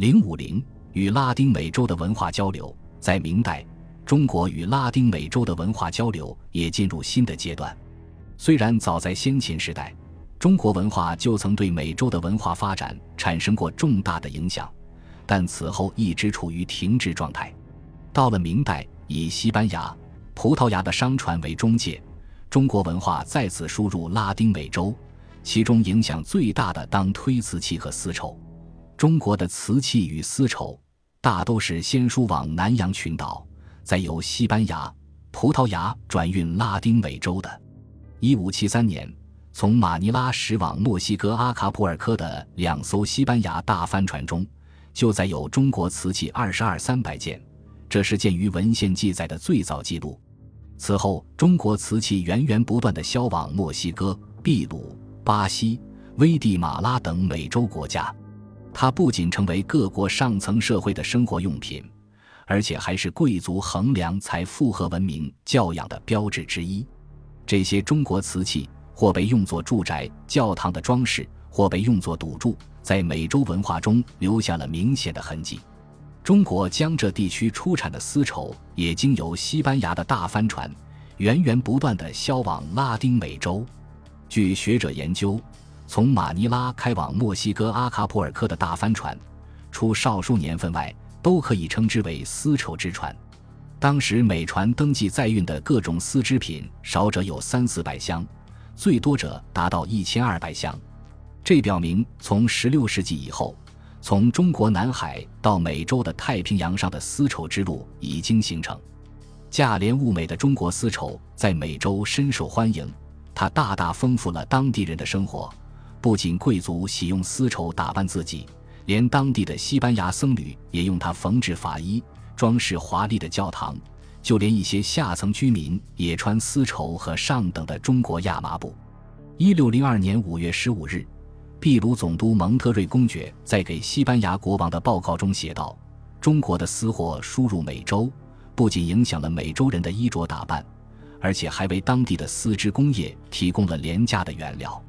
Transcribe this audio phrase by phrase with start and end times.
[0.00, 3.62] 零五零与拉丁美洲的文化交流，在明代，
[4.06, 7.76] 中国与拉丁美洲的文化交流也进入新的阶段。
[8.38, 9.94] 虽然早在先秦时代，
[10.38, 14.66] 中国文化就曾对美洲的文化发展产生过重大的影响，
[15.26, 17.52] 但此后一直处于停滞状态。
[18.10, 19.94] 到了明代，以西班牙、
[20.32, 22.02] 葡萄牙的商船为中介，
[22.48, 24.94] 中国文化再次输入拉丁美洲，
[25.42, 28.34] 其中影响最大的当推瓷器和丝绸。
[29.00, 30.78] 中国的瓷器与丝绸
[31.22, 33.46] 大都是先输往南洋群岛，
[33.82, 34.94] 再由西班牙、
[35.30, 37.62] 葡萄牙转运拉丁美洲的。
[38.18, 39.10] 一五七三年，
[39.54, 44.46] 从马尼拉驶往墨西哥阿卡普尔科的两艘西班牙大帆船中，
[44.92, 47.42] 就载有中国瓷器二十二三百件，
[47.88, 50.20] 这是鉴于文献记载的最早记录。
[50.76, 55.80] 此后，中国瓷器源源不断地销往墨西哥、秘鲁、巴西、
[56.18, 58.14] 危地马拉等美洲国家。
[58.80, 61.84] 它不仅成为各国上层社会的生活用品，
[62.46, 66.86] 而且还是贵族衡量财富和文明教养的标志之一。
[67.44, 75.60] 这些中国瓷器或被用作住宅、教堂的装饰，或被用作赌注，在美洲文化中留下了明显的痕迹。
[76.24, 80.74] 中国江浙地区出产的丝绸也经由西班牙的大帆船，
[81.18, 83.62] 源源不断地销往拉丁美洲。
[84.26, 85.38] 据学者研究。
[85.92, 89.18] 从马尼拉开往墨西哥阿卡普尔科的大帆船，
[89.72, 93.12] 除少数年份外，都可以称之为丝绸之船。
[93.80, 98.24] 当时每船登记载运的各种丝织品，少者有三四百箱，
[98.76, 100.78] 最多者达到一千二百箱。
[101.42, 103.56] 这表明，从16世纪以后，
[104.00, 108.80] 从中国南海到美洲的太平洋上的丝绸之路已经形成。
[109.50, 112.88] 价廉物美的中国丝绸在美洲深受欢迎，
[113.34, 115.52] 它大大丰富了当地人的生活。
[116.00, 118.46] 不仅贵族喜用丝绸打扮自己，
[118.86, 122.02] 连当地的西班牙僧侣也用它缝制法衣、
[122.34, 123.76] 装饰华丽的教堂。
[124.22, 128.74] 就连一些下层居民也穿丝绸和上等的中国亚麻布。
[129.38, 131.06] 一六零二年五月十五日，
[131.58, 135.74] 秘鲁总督蒙特瑞公爵在给西班牙国王的报告中写道
[136.20, 138.12] ：“中国的丝货输入美洲，
[138.54, 140.62] 不仅影响了美洲人的衣着打扮，
[141.18, 144.82] 而且还为当地的丝织工业提供了廉价的原料。”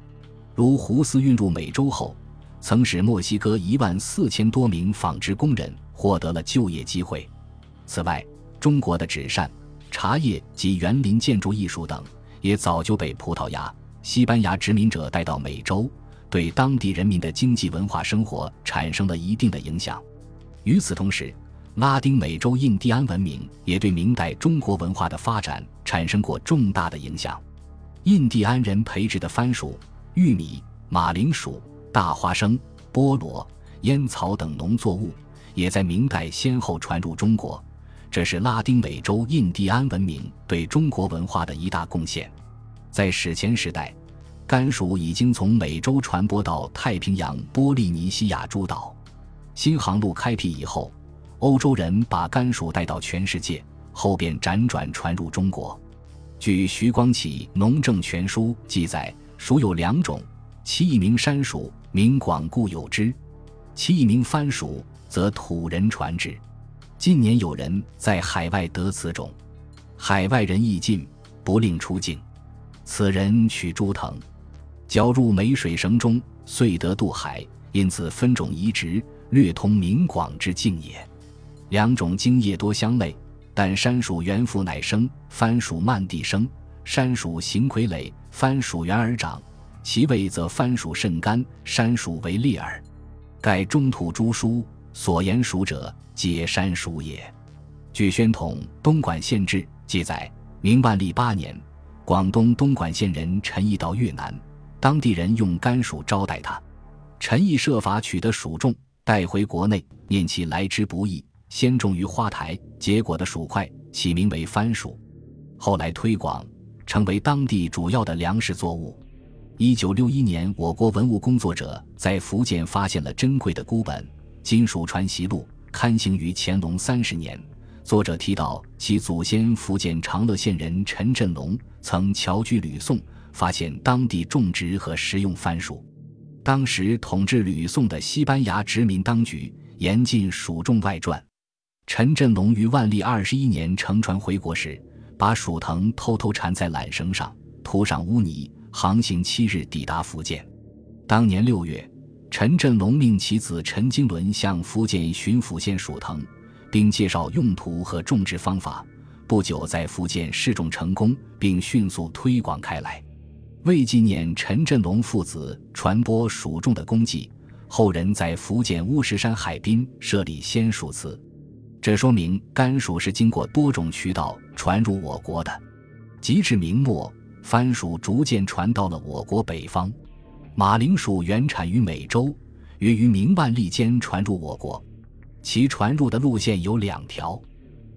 [0.54, 2.14] 如胡丝运入美洲后，
[2.60, 7.28] 曾使墨西哥一万四千多名纺织工人获得了就业机会。
[7.86, 8.24] 此外，
[8.60, 9.50] 中国的纸扇、
[9.90, 12.02] 茶叶及园林建筑艺术等，
[12.40, 15.90] 也早就被葡萄牙、西班牙殖民者带到美洲，
[16.28, 20.00] 对当地人民的经济文化生活产生了一定的影响。
[20.64, 21.34] 与此同时，
[21.76, 27.40] 拉丁美洲印第安文明也对明代中国文化的发展产生过重大的影响。
[28.04, 29.78] 印第安人培植的番薯。
[30.14, 32.58] 玉米、马铃薯、大花生、
[32.92, 33.46] 菠萝、
[33.82, 35.10] 烟草等农作物
[35.54, 37.62] 也在明代先后传入中国，
[38.10, 42.30] 这是拉丁美洲印第安文明对中国文化的一大贡献。
[42.90, 43.94] 在史前时代，
[44.46, 48.94] 甘薯已经从美洲传播到太平洋波利尼西亚诸岛。
[49.54, 50.92] 新航路开辟以后，
[51.38, 55.80] 欧洲人把甘薯带到全世界，后便辗转传入中国。
[56.38, 59.14] 据徐光启《农政全书》记载。
[59.44, 60.22] 薯有两种，
[60.62, 63.12] 其一名山薯，名广固有之；
[63.74, 66.32] 其一名番薯，则土人传之。
[66.96, 69.34] 近年有人在海外得此种，
[69.96, 71.04] 海外人亦进，
[71.42, 72.20] 不令出境。
[72.84, 74.14] 此人取朱藤，
[74.86, 81.04] 绞入梅水绳中，遂得渡海，因此分种移植，略通明广之境也。
[81.70, 83.16] 两种茎叶多相类，
[83.52, 86.48] 但山薯原附乃生，番薯漫地生。
[86.84, 89.40] 山薯形傀儡，番薯圆而长，
[89.82, 92.82] 其味则番薯甚甘，山薯为烈耳。
[93.40, 97.22] 盖中土诸书所言薯者，皆山薯也。
[97.92, 101.58] 据宣统《东莞县志》记载，明万历八年，
[102.04, 104.34] 广东东莞县人陈毅到越南，
[104.80, 106.60] 当地人用甘薯招待他，
[107.20, 114.98] 陈毅设法取得薯种，带回国内，念其来之不易，先种于花台，结果的薯块，起名为番薯，
[115.58, 116.44] 后来推广。
[116.92, 118.94] 成为当地主要的粮食作物。
[119.56, 124.04] 一九六一年，我国文物工作者在福建发现了珍贵的孤本
[124.42, 127.40] 《金属传习录》，刊行于乾隆三十年。
[127.82, 133.00] 作者提到，其祖先福建长乐县人陈振龙曾侨居吕宋，
[133.32, 135.82] 发现当地种植和食用番薯。
[136.42, 141.24] 当时统治吕宋的西班牙殖民当局严禁薯种外传。
[141.86, 144.78] 陈振龙于万历二十一年乘船回国时。
[145.22, 147.32] 把薯藤偷偷缠在缆绳上，
[147.62, 150.44] 涂上污泥，航行七日抵达福建。
[151.06, 151.88] 当年六月，
[152.28, 156.20] 陈振龙命其子陈经纶向福建巡抚县属藤，
[156.72, 158.84] 并介绍用途和种植方法。
[159.28, 163.00] 不久，在福建试种成功，并迅速推广开来。
[163.62, 167.30] 为纪念陈振龙父子传播蜀种的功绩，
[167.68, 171.16] 后人在福建乌石山海滨设立仙蜀祠。
[171.82, 175.50] 这说明甘薯是经过多种渠道传入我国的。
[176.20, 177.12] 及至明末，
[177.42, 179.92] 番薯逐渐传到了我国北方。
[180.54, 182.32] 马铃薯原产于美洲，
[182.78, 184.80] 约于明万历间传入我国。
[185.42, 187.40] 其传入的路线有两条：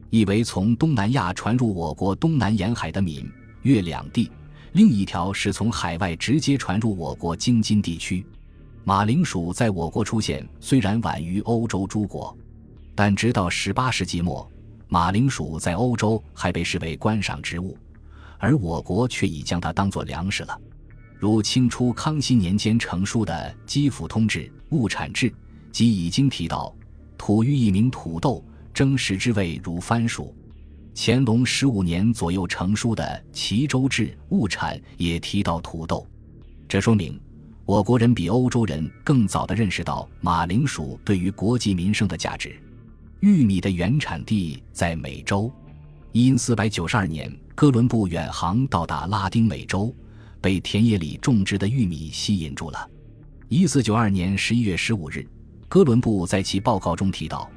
[0.09, 3.31] 一为从东南亚传入我国东南沿海的闽
[3.61, 4.27] 粤两地；
[4.71, 8.25] 另一条是从海外直接传入我国京津地区。
[8.83, 12.35] 马铃薯在我国出现虽然晚于欧洲诸国，
[12.95, 14.50] 但直到18世纪末，
[14.88, 17.77] 马铃薯在欧洲还被视为观赏植物，
[18.39, 20.57] 而我国却已将它当作粮食了。
[21.19, 23.33] 如清初康熙年间成书的
[23.65, 24.39] 《基辅通志·
[24.69, 25.30] 物产志》，
[25.71, 26.74] 即已经提到
[27.18, 28.44] 土寓一名土豆，
[28.74, 30.33] 蒸食之味如番薯。
[30.95, 33.03] 乾隆十五年左右成书的
[33.33, 36.07] 《齐州志·物产》也提到土豆，
[36.69, 37.19] 这说明
[37.65, 42.57] 我国人比欧洲人更早地认识到马铃薯对于国计民生的价值。
[43.25, 45.51] 玉米的原产地在美洲，
[46.12, 49.92] 因四百九十二年哥伦布远航到达拉丁美洲。
[50.39, 52.88] 被田野里种植的玉米吸引住了。
[53.50, 55.27] 一四九二年十一月十五日，
[55.68, 57.50] 哥伦布在其报告中提到，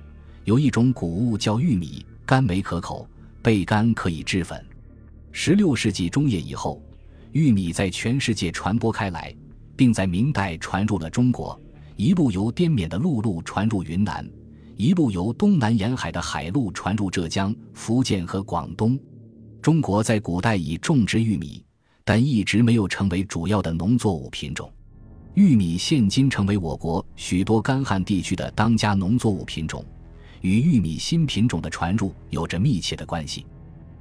[0.44, 3.06] 有一种谷物叫玉米，甘美可口，
[3.42, 4.64] 焙干可以制粉。
[5.32, 6.82] 十六世纪中叶以后，
[7.32, 9.36] 玉米在全世界传播开来，
[9.76, 11.60] 并在明代传入了中国，
[11.96, 14.26] 一路由滇缅的陆路传入云南，
[14.78, 18.96] 一路由东南沿海的海路传入浙江、福建和广东。
[19.60, 21.62] 中国在古代已种植玉米。
[22.04, 24.72] 但一直没有成为主要的农作物品种。
[25.34, 29.84] 玉米现今成为我国许多干旱地区的当家农作物品种，
[30.40, 33.44] 与玉米新品种的传入有着密切的关系。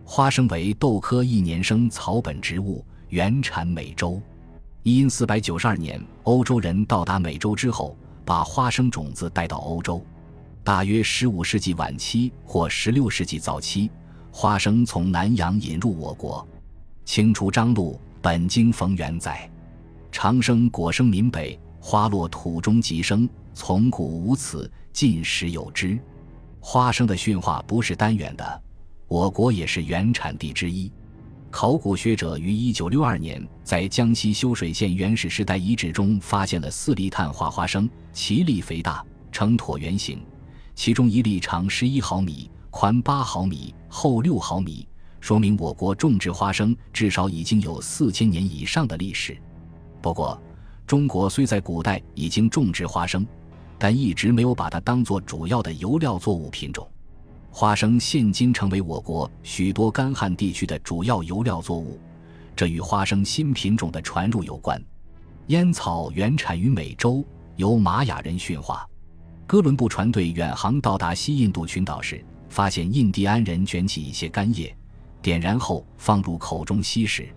[0.05, 4.21] 花生为豆科一年生草本植物，原产美洲。
[4.83, 10.01] 因四百九十二年欧洲人到达美洲之后，把花生种子带到欧洲。
[10.67, 13.89] 大约十五世纪晚期或十六世纪早期，
[14.33, 16.45] 花生从南洋引入我国。
[17.05, 19.49] 清初张禄本经逢源载，
[20.11, 25.97] 长生果生闽北，花落土中即生，从古无此，近时有之。
[26.59, 28.61] 花生的驯化不是单元的，
[29.07, 30.91] 我国也是原产地之一。
[31.49, 40.19] 考古学者于一九六二年在江西修水县原始时代遗址中发现了四粒碳化花生，其粒肥大，呈椭圆形，
[40.77, 44.87] 其中一粒长十一毫米，宽八毫米，厚六毫米。
[45.19, 49.35] 说明我国种植花生至少已经有四千年以上的历史。
[50.03, 50.39] 不过，
[50.85, 53.25] 中国虽在古代已经种植花生，
[53.79, 56.87] 但一直没有把它当作主要的油料作物品种。
[57.49, 61.99] 花生现今成为我国许多干旱地区的主要油料作物，
[62.55, 64.79] 这与花生新品种的传入有关。
[65.47, 67.25] 烟草原产于美洲，
[67.55, 68.87] 由玛雅人驯化。
[69.47, 74.75] 哥伦布船队远航到达西印度群岛时，发现印第安人卷起一些干叶。
[75.21, 77.29] 点燃后放入口中吸食，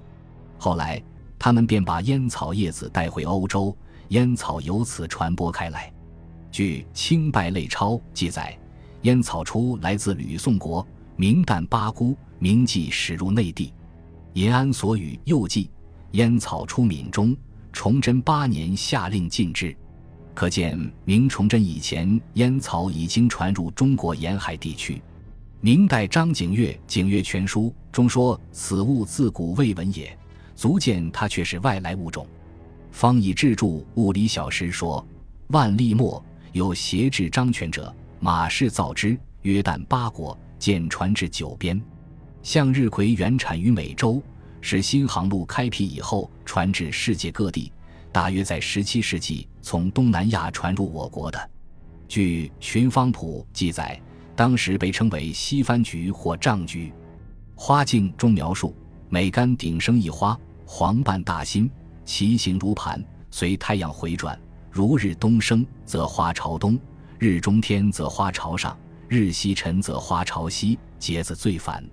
[0.58, 1.00] 后来
[1.38, 3.74] 他们便把烟草叶子带回欧洲，
[4.08, 5.92] 烟草由此传播开来。
[6.50, 8.58] 据《清拜类钞》记载，
[9.02, 13.72] 烟草初来自吕宋国，明旦八姑名记驶入内地。
[14.32, 15.70] 银安所语又记，
[16.12, 17.36] 烟草出闽中，
[17.72, 19.76] 崇祯八年下令禁制。
[20.34, 25.01] 可见明崇祯以前，烟草已经传入中国沿海地区。
[25.60, 30.17] 明代张景岳《景岳全书》中说：“此物自古未闻也，
[30.55, 32.27] 足见它却是外来物种。”
[32.91, 35.06] 方以志著《物理小识》说
[35.49, 41.79] ：“万历末有挟制张权者，马氏造之，约旦八国，见传至九边。
[42.43, 44.22] 向日葵原产于美洲，
[44.63, 47.70] 是新航路开辟以后传至世界各地，
[48.12, 51.50] 大约在十七世纪从东南亚传入我国的。
[52.08, 54.00] 据《寻芳谱》记载。”
[54.36, 56.90] 当时被称为西番菊或杖菊，
[57.55, 58.74] 花茎中描述
[59.10, 61.70] 每干顶生一花，黄瓣大心，
[62.06, 64.40] 其形如盘，随太阳回转，
[64.70, 66.81] 如日东升则花朝东，
[67.19, 68.74] 日中天则花朝上，
[69.08, 71.84] 日西沉则花朝西，节子最繁。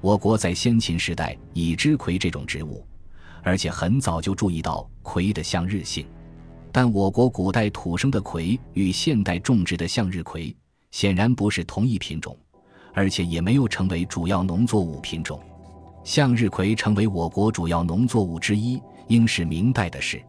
[0.00, 2.86] 我国在先秦时代已知葵这种植物，
[3.42, 6.06] 而且很早就注意到葵的向日性，
[6.70, 10.54] 但我国古代土生的葵与现代种植的向日葵。
[10.90, 12.36] 显然不是同一品种，
[12.92, 15.40] 而且也没有成为主要农作物品种。
[16.02, 20.20] 向日葵成为我国主要农作物之一，应是明代的事。